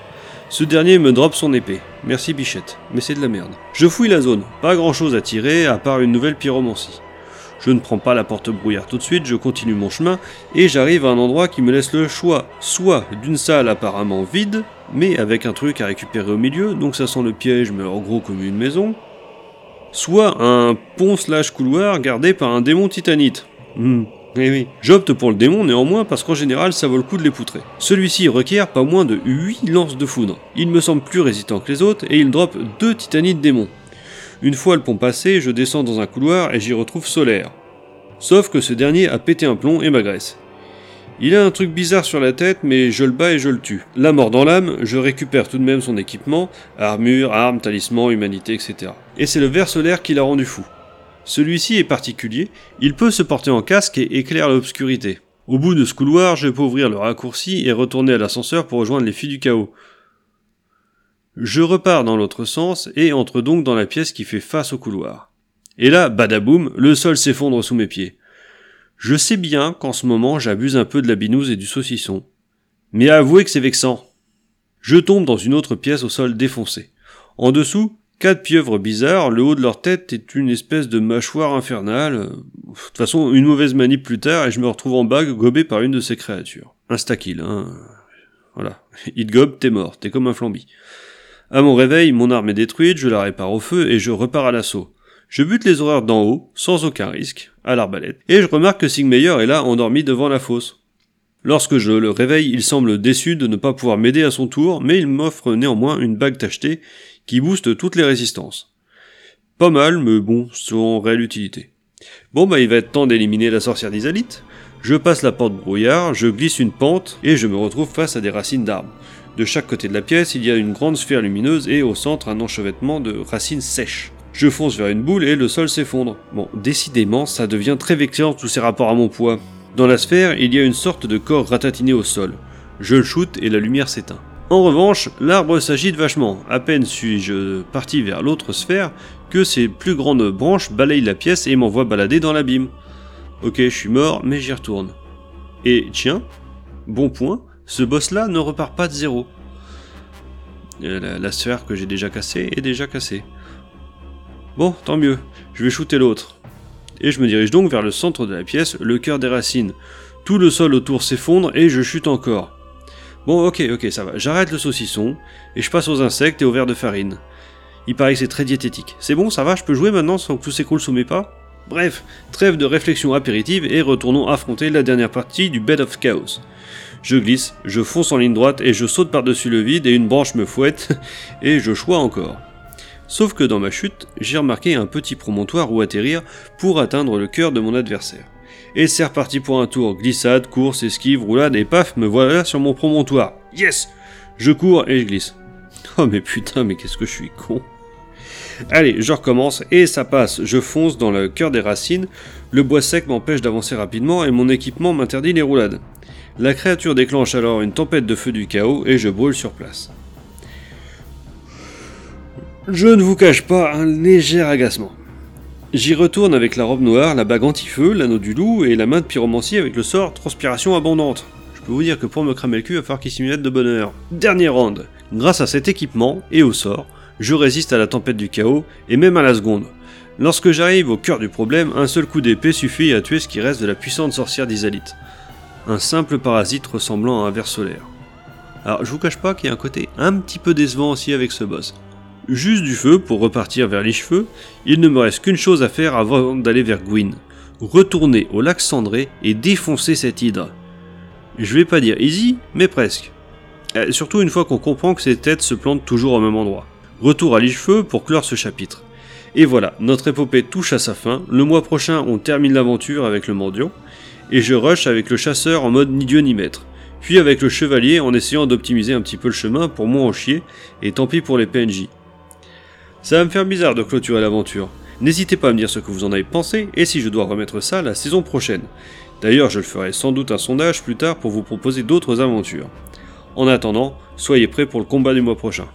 Ce 0.50 0.64
dernier 0.64 0.98
me 0.98 1.12
drop 1.12 1.36
son 1.36 1.52
épée. 1.52 1.78
Merci 2.02 2.34
Bichette, 2.34 2.76
mais 2.92 3.00
c'est 3.00 3.14
de 3.14 3.20
la 3.20 3.28
merde. 3.28 3.52
Je 3.72 3.86
fouille 3.86 4.08
la 4.08 4.20
zone, 4.20 4.42
pas 4.60 4.74
grand 4.74 4.92
chose 4.92 5.14
à 5.14 5.20
tirer 5.20 5.66
à 5.66 5.78
part 5.78 6.00
une 6.00 6.10
nouvelle 6.10 6.34
pyromancie. 6.34 7.00
Je 7.60 7.70
ne 7.70 7.78
prends 7.78 7.98
pas 7.98 8.14
la 8.14 8.24
porte 8.24 8.50
brouillard 8.50 8.86
tout 8.86 8.98
de 8.98 9.02
suite, 9.02 9.26
je 9.26 9.36
continue 9.36 9.74
mon 9.74 9.90
chemin 9.90 10.18
et 10.56 10.66
j'arrive 10.66 11.06
à 11.06 11.10
un 11.10 11.18
endroit 11.18 11.46
qui 11.46 11.62
me 11.62 11.70
laisse 11.70 11.92
le 11.92 12.08
choix, 12.08 12.46
soit 12.58 13.04
d'une 13.22 13.36
salle 13.36 13.68
apparemment 13.68 14.24
vide, 14.24 14.64
mais 14.92 15.16
avec 15.20 15.46
un 15.46 15.52
truc 15.52 15.80
à 15.80 15.86
récupérer 15.86 16.32
au 16.32 16.36
milieu, 16.36 16.74
donc 16.74 16.96
ça 16.96 17.06
sent 17.06 17.22
le 17.22 17.32
piège 17.32 17.70
mais 17.70 17.84
en 17.84 18.00
gros 18.00 18.18
comme 18.18 18.42
une 18.42 18.56
maison, 18.56 18.96
soit 19.92 20.42
un 20.42 20.76
pont 20.96 21.16
slash 21.16 21.52
couloir 21.52 22.00
gardé 22.00 22.34
par 22.34 22.50
un 22.50 22.60
démon 22.60 22.88
titanite. 22.88 23.46
Hmm, 23.76 24.02
oui. 24.36 24.66
J'opte 24.80 25.12
pour 25.12 25.30
le 25.30 25.36
démon 25.36 25.64
néanmoins 25.64 26.04
parce 26.04 26.22
qu'en 26.22 26.34
général 26.34 26.72
ça 26.72 26.86
vaut 26.86 26.96
le 26.96 27.02
coup 27.02 27.16
de 27.16 27.22
les 27.22 27.30
poutrer. 27.30 27.60
Celui-ci 27.78 28.28
requiert 28.28 28.68
pas 28.68 28.84
moins 28.84 29.04
de 29.04 29.20
8 29.24 29.68
lances 29.68 29.96
de 29.96 30.06
foudre. 30.06 30.38
Il 30.56 30.68
me 30.68 30.80
semble 30.80 31.02
plus 31.02 31.20
résistant 31.20 31.60
que 31.60 31.70
les 31.70 31.82
autres 31.82 32.04
et 32.08 32.18
il 32.18 32.30
drop 32.30 32.56
2 32.78 32.94
titanites 32.94 33.40
démons. 33.40 33.68
Une 34.42 34.54
fois 34.54 34.76
le 34.76 34.82
pont 34.82 34.96
passé, 34.96 35.40
je 35.40 35.50
descends 35.50 35.82
dans 35.82 36.00
un 36.00 36.06
couloir 36.06 36.54
et 36.54 36.60
j'y 36.60 36.72
retrouve 36.72 37.06
Solaire. 37.06 37.50
Sauf 38.18 38.48
que 38.48 38.60
ce 38.60 38.72
dernier 38.72 39.08
a 39.08 39.18
pété 39.18 39.46
un 39.46 39.56
plomb 39.56 39.82
et 39.82 39.90
m'agresse. 39.90 40.38
Il 41.22 41.36
a 41.36 41.44
un 41.44 41.50
truc 41.50 41.70
bizarre 41.70 42.06
sur 42.06 42.18
la 42.18 42.32
tête, 42.32 42.60
mais 42.62 42.90
je 42.90 43.04
le 43.04 43.10
bats 43.10 43.32
et 43.32 43.38
je 43.38 43.50
le 43.50 43.58
tue. 43.58 43.84
La 43.94 44.12
mort 44.12 44.30
dans 44.30 44.44
l'âme, 44.44 44.78
je 44.80 44.96
récupère 44.96 45.48
tout 45.48 45.58
de 45.58 45.62
même 45.62 45.82
son 45.82 45.98
équipement, 45.98 46.48
armure, 46.78 47.34
armes, 47.34 47.60
talisman, 47.60 48.10
humanité, 48.10 48.54
etc. 48.54 48.92
Et 49.18 49.26
c'est 49.26 49.40
le 49.40 49.46
ver 49.46 49.68
solaire 49.68 50.00
qui 50.00 50.14
l'a 50.14 50.22
rendu 50.22 50.46
fou. 50.46 50.64
Celui-ci 51.24 51.76
est 51.76 51.84
particulier, 51.84 52.50
il 52.80 52.94
peut 52.94 53.10
se 53.10 53.22
porter 53.22 53.50
en 53.50 53.62
casque 53.62 53.98
et 53.98 54.18
éclaire 54.18 54.48
l'obscurité. 54.48 55.20
Au 55.46 55.58
bout 55.58 55.74
de 55.74 55.84
ce 55.84 55.94
couloir, 55.94 56.36
je 56.36 56.48
peux 56.48 56.62
ouvrir 56.62 56.88
le 56.88 56.96
raccourci 56.96 57.66
et 57.66 57.72
retourner 57.72 58.14
à 58.14 58.18
l'ascenseur 58.18 58.66
pour 58.66 58.78
rejoindre 58.78 59.04
les 59.04 59.12
filles 59.12 59.28
du 59.28 59.40
chaos. 59.40 59.72
Je 61.36 61.62
repars 61.62 62.04
dans 62.04 62.16
l'autre 62.16 62.44
sens 62.44 62.88
et 62.96 63.12
entre 63.12 63.40
donc 63.40 63.64
dans 63.64 63.74
la 63.74 63.86
pièce 63.86 64.12
qui 64.12 64.24
fait 64.24 64.40
face 64.40 64.72
au 64.72 64.78
couloir. 64.78 65.32
Et 65.78 65.90
là, 65.90 66.08
badaboum, 66.08 66.72
le 66.76 66.94
sol 66.94 67.16
s'effondre 67.16 67.64
sous 67.64 67.74
mes 67.74 67.86
pieds. 67.86 68.18
Je 68.96 69.16
sais 69.16 69.36
bien 69.36 69.72
qu'en 69.72 69.92
ce 69.92 70.06
moment 70.06 70.38
j'abuse 70.38 70.76
un 70.76 70.84
peu 70.84 71.00
de 71.00 71.08
la 71.08 71.14
binouse 71.14 71.50
et 71.50 71.56
du 71.56 71.66
saucisson. 71.66 72.24
Mais 72.92 73.08
avouez 73.08 73.44
que 73.44 73.50
c'est 73.50 73.60
vexant. 73.60 74.06
Je 74.80 74.96
tombe 74.96 75.24
dans 75.24 75.36
une 75.36 75.54
autre 75.54 75.74
pièce 75.74 76.02
au 76.02 76.08
sol 76.08 76.36
défoncé. 76.36 76.90
En 77.38 77.52
dessous, 77.52 77.98
Quatre 78.20 78.42
pieuvres 78.42 78.78
bizarres, 78.78 79.30
le 79.30 79.42
haut 79.42 79.54
de 79.54 79.62
leur 79.62 79.80
tête 79.80 80.12
est 80.12 80.34
une 80.34 80.50
espèce 80.50 80.90
de 80.90 81.00
mâchoire 81.00 81.54
infernale. 81.54 82.28
De 82.66 82.74
toute 82.74 82.98
façon, 82.98 83.32
une 83.32 83.46
mauvaise 83.46 83.72
manip 83.72 84.02
plus 84.02 84.20
tard 84.20 84.46
et 84.46 84.50
je 84.50 84.60
me 84.60 84.68
retrouve 84.68 84.92
en 84.92 85.04
bague 85.04 85.30
gobé 85.30 85.64
par 85.64 85.80
une 85.80 85.92
de 85.92 86.00
ces 86.00 86.16
créatures. 86.16 86.74
Insta-kill, 86.90 87.40
hein. 87.40 87.72
Voilà. 88.54 88.82
Hit 89.16 89.30
gob, 89.30 89.58
t'es 89.58 89.70
mort, 89.70 89.98
t'es 89.98 90.10
comme 90.10 90.26
un 90.26 90.34
flambi. 90.34 90.66
À 91.50 91.62
mon 91.62 91.74
réveil, 91.74 92.12
mon 92.12 92.30
arme 92.30 92.50
est 92.50 92.54
détruite, 92.54 92.98
je 92.98 93.08
la 93.08 93.22
répare 93.22 93.52
au 93.52 93.58
feu 93.58 93.90
et 93.90 93.98
je 93.98 94.10
repars 94.10 94.44
à 94.44 94.52
l'assaut. 94.52 94.92
Je 95.30 95.42
bute 95.42 95.64
les 95.64 95.80
horreurs 95.80 96.02
d'en 96.02 96.22
haut, 96.22 96.50
sans 96.54 96.84
aucun 96.84 97.08
risque, 97.08 97.50
à 97.64 97.74
l'arbalète, 97.74 98.20
et 98.28 98.42
je 98.42 98.48
remarque 98.48 98.82
que 98.82 98.88
Sigmeyer 98.88 99.40
est 99.40 99.46
là 99.46 99.64
endormi 99.64 100.04
devant 100.04 100.28
la 100.28 100.40
fosse. 100.40 100.80
Lorsque 101.42 101.78
je 101.78 101.92
le 101.92 102.10
réveille, 102.10 102.50
il 102.52 102.62
semble 102.62 103.00
déçu 103.00 103.34
de 103.34 103.46
ne 103.46 103.56
pas 103.56 103.72
pouvoir 103.72 103.96
m'aider 103.96 104.22
à 104.22 104.30
son 104.30 104.46
tour, 104.46 104.82
mais 104.82 104.98
il 104.98 105.06
m'offre 105.06 105.54
néanmoins 105.54 105.98
une 105.98 106.16
bague 106.16 106.36
tachetée 106.36 106.82
qui 107.30 107.40
booste 107.40 107.76
toutes 107.76 107.94
les 107.94 108.02
résistances. 108.02 108.74
Pas 109.56 109.70
mal, 109.70 109.98
mais 109.98 110.18
bon, 110.18 110.48
sans 110.52 110.98
réelle 110.98 111.20
utilité. 111.20 111.70
Bon 112.34 112.48
bah 112.48 112.58
il 112.58 112.68
va 112.68 112.74
être 112.74 112.90
temps 112.90 113.06
d'éliminer 113.06 113.50
la 113.50 113.60
sorcière 113.60 113.92
d'Isalite. 113.92 114.42
Je 114.82 114.96
passe 114.96 115.22
la 115.22 115.30
porte 115.30 115.54
brouillard, 115.54 116.12
je 116.12 116.26
glisse 116.26 116.58
une 116.58 116.72
pente 116.72 117.20
et 117.22 117.36
je 117.36 117.46
me 117.46 117.54
retrouve 117.54 117.88
face 117.88 118.16
à 118.16 118.20
des 118.20 118.30
racines 118.30 118.64
d'arbres. 118.64 118.92
De 119.36 119.44
chaque 119.44 119.68
côté 119.68 119.86
de 119.86 119.94
la 119.94 120.02
pièce, 120.02 120.34
il 120.34 120.44
y 120.44 120.50
a 120.50 120.56
une 120.56 120.72
grande 120.72 120.96
sphère 120.96 121.20
lumineuse 121.20 121.68
et 121.68 121.82
au 121.82 121.94
centre 121.94 122.30
un 122.30 122.40
enchevêtrement 122.40 122.98
de 122.98 123.16
racines 123.16 123.60
sèches. 123.60 124.10
Je 124.32 124.50
fonce 124.50 124.76
vers 124.76 124.88
une 124.88 125.02
boule 125.02 125.22
et 125.22 125.36
le 125.36 125.46
sol 125.46 125.68
s'effondre. 125.68 126.16
Bon, 126.32 126.48
décidément, 126.52 127.26
ça 127.26 127.46
devient 127.46 127.76
très 127.78 127.94
vexant 127.94 128.34
tous 128.34 128.48
ces 128.48 128.58
rapports 128.58 128.90
à 128.90 128.94
mon 128.94 129.08
poids. 129.08 129.38
Dans 129.76 129.86
la 129.86 129.98
sphère, 129.98 130.36
il 130.36 130.52
y 130.52 130.58
a 130.58 130.64
une 130.64 130.74
sorte 130.74 131.06
de 131.06 131.16
corps 131.16 131.48
ratatiné 131.48 131.92
au 131.92 132.02
sol. 132.02 132.34
Je 132.80 132.96
le 132.96 133.04
shoot 133.04 133.38
et 133.40 133.50
la 133.50 133.60
lumière 133.60 133.88
s'éteint. 133.88 134.18
En 134.50 134.64
revanche, 134.64 135.08
l'arbre 135.20 135.60
s'agite 135.60 135.94
vachement. 135.94 136.42
À 136.48 136.58
peine 136.58 136.84
suis-je 136.84 137.62
parti 137.62 138.02
vers 138.02 138.20
l'autre 138.20 138.52
sphère 138.52 138.90
que 139.30 139.44
ses 139.44 139.68
plus 139.68 139.94
grandes 139.94 140.28
branches 140.32 140.72
balayent 140.72 141.00
la 141.02 141.14
pièce 141.14 141.46
et 141.46 141.54
m'envoient 141.54 141.84
balader 141.84 142.18
dans 142.18 142.32
l'abîme. 142.32 142.66
Ok, 143.44 143.58
je 143.58 143.68
suis 143.68 143.88
mort, 143.88 144.22
mais 144.24 144.40
j'y 144.40 144.52
retourne. 144.52 144.90
Et 145.64 145.86
tiens, 145.92 146.22
bon 146.88 147.10
point, 147.10 147.42
ce 147.64 147.84
boss-là 147.84 148.26
ne 148.26 148.40
repart 148.40 148.76
pas 148.76 148.88
de 148.88 148.92
zéro. 148.92 149.28
Euh, 150.82 150.98
la, 150.98 151.20
la 151.20 151.30
sphère 151.30 151.64
que 151.64 151.76
j'ai 151.76 151.86
déjà 151.86 152.10
cassée 152.10 152.48
est 152.50 152.60
déjà 152.60 152.88
cassée. 152.88 153.22
Bon, 154.56 154.74
tant 154.84 154.96
mieux, 154.96 155.20
je 155.54 155.62
vais 155.62 155.70
shooter 155.70 155.98
l'autre. 155.98 156.40
Et 157.00 157.12
je 157.12 157.20
me 157.20 157.28
dirige 157.28 157.52
donc 157.52 157.70
vers 157.70 157.82
le 157.82 157.92
centre 157.92 158.26
de 158.26 158.34
la 158.34 158.42
pièce, 158.42 158.76
le 158.80 158.98
cœur 158.98 159.20
des 159.20 159.28
racines. 159.28 159.74
Tout 160.24 160.38
le 160.38 160.50
sol 160.50 160.74
autour 160.74 161.04
s'effondre 161.04 161.54
et 161.54 161.68
je 161.68 161.82
chute 161.82 162.08
encore. 162.08 162.59
Bon, 163.26 163.46
ok, 163.46 163.62
ok, 163.72 163.86
ça 163.90 164.04
va. 164.04 164.16
J'arrête 164.16 164.50
le 164.50 164.58
saucisson 164.58 165.16
et 165.56 165.62
je 165.62 165.70
passe 165.70 165.88
aux 165.88 166.00
insectes 166.00 166.40
et 166.42 166.44
aux 166.44 166.52
vers 166.52 166.66
de 166.66 166.74
farine. 166.74 167.18
Il 167.86 167.94
paraît 167.94 168.14
que 168.14 168.18
c'est 168.18 168.28
très 168.28 168.44
diététique. 168.44 168.96
C'est 168.98 169.14
bon, 169.14 169.30
ça 169.30 169.44
va, 169.44 169.56
je 169.56 169.64
peux 169.64 169.74
jouer 169.74 169.90
maintenant 169.90 170.18
sans 170.18 170.36
que 170.36 170.44
tout 170.44 170.50
s'écroule 170.50 170.80
sous 170.80 170.92
mes 170.92 171.04
pas? 171.04 171.36
Bref, 171.68 172.02
trêve 172.32 172.56
de 172.56 172.64
réflexion 172.64 173.14
apéritive 173.14 173.64
et 173.64 173.82
retournons 173.82 174.28
affronter 174.28 174.70
la 174.70 174.82
dernière 174.82 175.10
partie 175.10 175.50
du 175.50 175.60
Bed 175.60 175.80
of 175.80 175.98
Chaos. 175.98 176.40
Je 177.02 177.16
glisse, 177.16 177.54
je 177.64 177.82
fonce 177.82 178.12
en 178.12 178.16
ligne 178.16 178.34
droite 178.34 178.60
et 178.60 178.72
je 178.72 178.86
saute 178.86 179.10
par-dessus 179.10 179.50
le 179.50 179.60
vide 179.60 179.86
et 179.86 179.94
une 179.94 180.08
branche 180.08 180.34
me 180.34 180.44
fouette 180.44 180.88
et 181.42 181.60
je 181.60 181.74
chois 181.74 181.98
encore. 181.98 182.38
Sauf 183.06 183.34
que 183.34 183.44
dans 183.44 183.58
ma 183.58 183.70
chute, 183.70 184.06
j'ai 184.20 184.38
remarqué 184.38 184.74
un 184.74 184.86
petit 184.86 185.16
promontoire 185.16 185.72
où 185.72 185.80
atterrir 185.80 186.22
pour 186.58 186.80
atteindre 186.80 187.18
le 187.18 187.26
cœur 187.26 187.52
de 187.52 187.60
mon 187.60 187.74
adversaire. 187.74 188.24
Et 188.76 188.86
c'est 188.86 189.04
reparti 189.04 189.40
pour 189.40 189.60
un 189.60 189.66
tour, 189.66 189.96
glissade, 189.96 190.48
course, 190.48 190.82
esquive, 190.82 191.22
roulade, 191.22 191.56
et 191.56 191.64
paf, 191.64 191.96
me 191.96 192.06
voilà 192.06 192.44
sur 192.44 192.60
mon 192.60 192.74
promontoire. 192.74 193.32
Yes 193.56 193.88
Je 194.36 194.52
cours 194.52 194.88
et 194.88 195.00
je 195.00 195.04
glisse. 195.04 195.34
Oh 195.98 196.06
mais 196.06 196.20
putain, 196.20 196.64
mais 196.64 196.76
qu'est-ce 196.76 196.96
que 196.96 197.06
je 197.06 197.10
suis 197.10 197.30
con. 197.36 197.62
Allez, 198.70 199.00
je 199.00 199.12
recommence 199.12 199.64
et 199.70 199.86
ça 199.86 200.04
passe. 200.04 200.44
Je 200.44 200.60
fonce 200.60 200.98
dans 200.98 201.10
le 201.10 201.28
cœur 201.28 201.50
des 201.50 201.60
racines, 201.60 202.06
le 202.50 202.62
bois 202.62 202.82
sec 202.82 203.06
m'empêche 203.06 203.40
d'avancer 203.40 203.74
rapidement 203.74 204.24
et 204.24 204.30
mon 204.30 204.48
équipement 204.48 204.92
m'interdit 204.92 205.32
les 205.32 205.42
roulades. 205.42 205.80
La 206.38 206.54
créature 206.54 206.94
déclenche 206.94 207.34
alors 207.34 207.60
une 207.60 207.72
tempête 207.72 208.06
de 208.06 208.14
feu 208.14 208.32
du 208.32 208.46
chaos 208.46 208.84
et 208.86 208.98
je 208.98 209.08
brûle 209.08 209.34
sur 209.34 209.52
place. 209.52 209.90
Je 212.68 212.86
ne 212.86 213.02
vous 213.02 213.16
cache 213.16 213.42
pas 213.42 213.72
un 213.74 213.86
léger 213.86 214.42
agacement. 214.42 214.92
J'y 215.72 215.94
retourne 215.94 216.34
avec 216.34 216.56
la 216.56 216.64
robe 216.64 216.80
noire, 216.80 217.14
la 217.14 217.22
bague 217.22 217.44
anti-feu, 217.44 217.92
l'anneau 217.92 218.18
du 218.18 218.34
loup 218.34 218.64
et 218.64 218.74
la 218.74 218.86
main 218.86 219.02
de 219.02 219.06
pyromancie 219.06 219.56
avec 219.56 219.76
le 219.76 219.84
sort 219.84 220.12
transpiration 220.12 220.74
abondante. 220.74 221.24
Je 221.54 221.60
peux 221.60 221.70
vous 221.70 221.84
dire 221.84 221.96
que 221.96 222.06
pour 222.06 222.24
me 222.24 222.34
cramer 222.34 222.56
le 222.56 222.62
cul, 222.64 222.72
il 222.72 222.76
va 222.78 222.82
falloir 222.82 222.98
qu'il 222.98 223.12
s'y 223.12 223.22
mette 223.22 223.40
de 223.40 223.50
bonheur. 223.50 223.92
Dernier 224.10 224.48
round. 224.48 224.86
Grâce 225.12 225.40
à 225.40 225.46
cet 225.46 225.68
équipement 225.68 226.22
et 226.32 226.42
au 226.42 226.52
sort, 226.52 226.86
je 227.20 227.36
résiste 227.36 227.72
à 227.72 227.78
la 227.78 227.86
tempête 227.86 228.16
du 228.16 228.28
chaos 228.28 228.64
et 228.88 228.96
même 228.96 229.16
à 229.16 229.22
la 229.22 229.32
seconde. 229.32 229.62
Lorsque 230.18 230.50
j'arrive 230.50 230.90
au 230.90 230.96
cœur 230.96 231.20
du 231.20 231.28
problème, 231.28 231.70
un 231.76 231.86
seul 231.86 232.06
coup 232.06 232.20
d'épée 232.20 232.50
suffit 232.50 232.92
à 232.92 233.00
tuer 233.00 233.20
ce 233.20 233.28
qui 233.28 233.40
reste 233.40 233.62
de 233.62 233.66
la 233.68 233.76
puissante 233.76 234.12
sorcière 234.12 234.48
d'Isalite. 234.48 234.96
Un 235.68 235.78
simple 235.78 236.18
parasite 236.18 236.66
ressemblant 236.66 237.24
à 237.24 237.28
un 237.28 237.30
ver 237.30 237.46
solaire. 237.46 237.86
Alors 238.64 238.84
je 238.84 238.90
vous 238.90 238.98
cache 238.98 239.18
pas 239.18 239.34
qu'il 239.34 239.46
y 239.46 239.50
a 239.50 239.54
un 239.54 239.56
côté 239.56 239.88
un 239.98 240.14
petit 240.14 240.40
peu 240.40 240.52
décevant 240.52 240.90
aussi 240.90 241.12
avec 241.12 241.30
ce 241.30 241.44
boss 241.44 241.74
juste 242.28 242.62
du 242.62 242.74
feu 242.74 242.98
pour 242.98 243.20
repartir 243.20 243.68
vers 243.68 243.82
les 243.82 243.94
il 244.66 244.80
ne 244.80 244.88
me 244.88 245.00
reste 245.00 245.20
qu'une 245.20 245.36
chose 245.36 245.62
à 245.62 245.68
faire 245.68 245.96
avant 245.96 246.34
d'aller 246.34 246.62
vers 246.62 246.82
Gwyn. 246.82 247.12
Retourner 247.60 248.26
au 248.32 248.40
lac 248.40 248.60
Cendré 248.60 249.08
et 249.22 249.34
défoncer 249.34 249.94
cette 249.94 250.22
hydre. 250.22 250.50
Je 251.38 251.54
vais 251.54 251.64
pas 251.64 251.80
dire 251.80 252.00
easy, 252.00 252.38
mais 252.54 252.68
presque. 252.68 253.12
Euh, 253.76 253.92
surtout 253.92 254.20
une 254.20 254.30
fois 254.30 254.44
qu'on 254.44 254.58
comprend 254.58 254.94
que 254.94 255.02
ces 255.02 255.16
têtes 255.16 255.42
se 255.42 255.54
plantent 255.54 255.84
toujours 255.84 256.12
au 256.12 256.20
même 256.20 256.36
endroit. 256.36 256.66
Retour 257.00 257.36
à 257.36 257.40
l'Ichefeu 257.40 257.82
pour 257.82 258.04
clore 258.04 258.24
ce 258.24 258.34
chapitre. 258.34 258.82
Et 259.34 259.44
voilà, 259.44 259.74
notre 259.78 260.08
épopée 260.08 260.42
touche 260.42 260.72
à 260.72 260.78
sa 260.78 260.94
fin. 260.94 261.22
Le 261.30 261.44
mois 261.44 261.62
prochain, 261.62 262.04
on 262.06 262.18
termine 262.18 262.52
l'aventure 262.52 263.04
avec 263.04 263.28
le 263.28 263.34
mendiant. 263.34 263.70
Et 264.32 264.42
je 264.42 264.54
rush 264.54 264.86
avec 264.86 265.08
le 265.08 265.16
chasseur 265.16 265.64
en 265.64 265.70
mode 265.70 265.90
ni 265.90 266.04
dieu 266.04 266.20
ni 266.20 266.34
maître. 266.34 266.66
Puis 267.00 267.18
avec 267.18 267.40
le 267.40 267.48
chevalier 267.48 268.00
en 268.00 268.12
essayant 268.12 268.46
d'optimiser 268.46 268.92
un 268.92 269.00
petit 269.00 269.16
peu 269.16 269.28
le 269.28 269.34
chemin 269.34 269.68
pour 269.68 269.86
moins 269.86 270.02
en 270.02 270.12
chier. 270.12 270.42
Et 270.82 270.92
tant 270.92 271.06
pis 271.06 271.20
pour 271.20 271.38
les 271.38 271.46
PNJ. 271.46 271.88
Ça 273.02 273.16
va 273.16 273.24
me 273.24 273.30
faire 273.30 273.46
bizarre 273.46 273.74
de 273.74 273.82
clôturer 273.82 274.20
l'aventure. 274.20 274.68
N'hésitez 275.00 275.38
pas 275.38 275.48
à 275.48 275.52
me 275.52 275.56
dire 275.56 275.70
ce 275.70 275.78
que 275.78 275.90
vous 275.90 276.04
en 276.04 276.12
avez 276.12 276.24
pensé 276.24 276.68
et 276.74 276.84
si 276.84 277.00
je 277.00 277.08
dois 277.08 277.24
remettre 277.24 277.60
ça 277.60 277.80
la 277.80 277.94
saison 277.94 278.22
prochaine. 278.22 278.62
D'ailleurs, 279.22 279.48
je 279.48 279.58
le 279.58 279.64
ferai 279.64 279.92
sans 279.92 280.12
doute 280.12 280.30
un 280.30 280.38
sondage 280.38 280.82
plus 280.82 280.96
tard 280.96 281.16
pour 281.16 281.30
vous 281.30 281.42
proposer 281.42 281.82
d'autres 281.82 282.20
aventures. 282.20 282.68
En 283.36 283.48
attendant, 283.48 283.96
soyez 284.16 284.48
prêts 284.48 284.66
pour 284.66 284.80
le 284.80 284.86
combat 284.86 285.14
du 285.14 285.22
mois 285.22 285.36
prochain. 285.36 285.66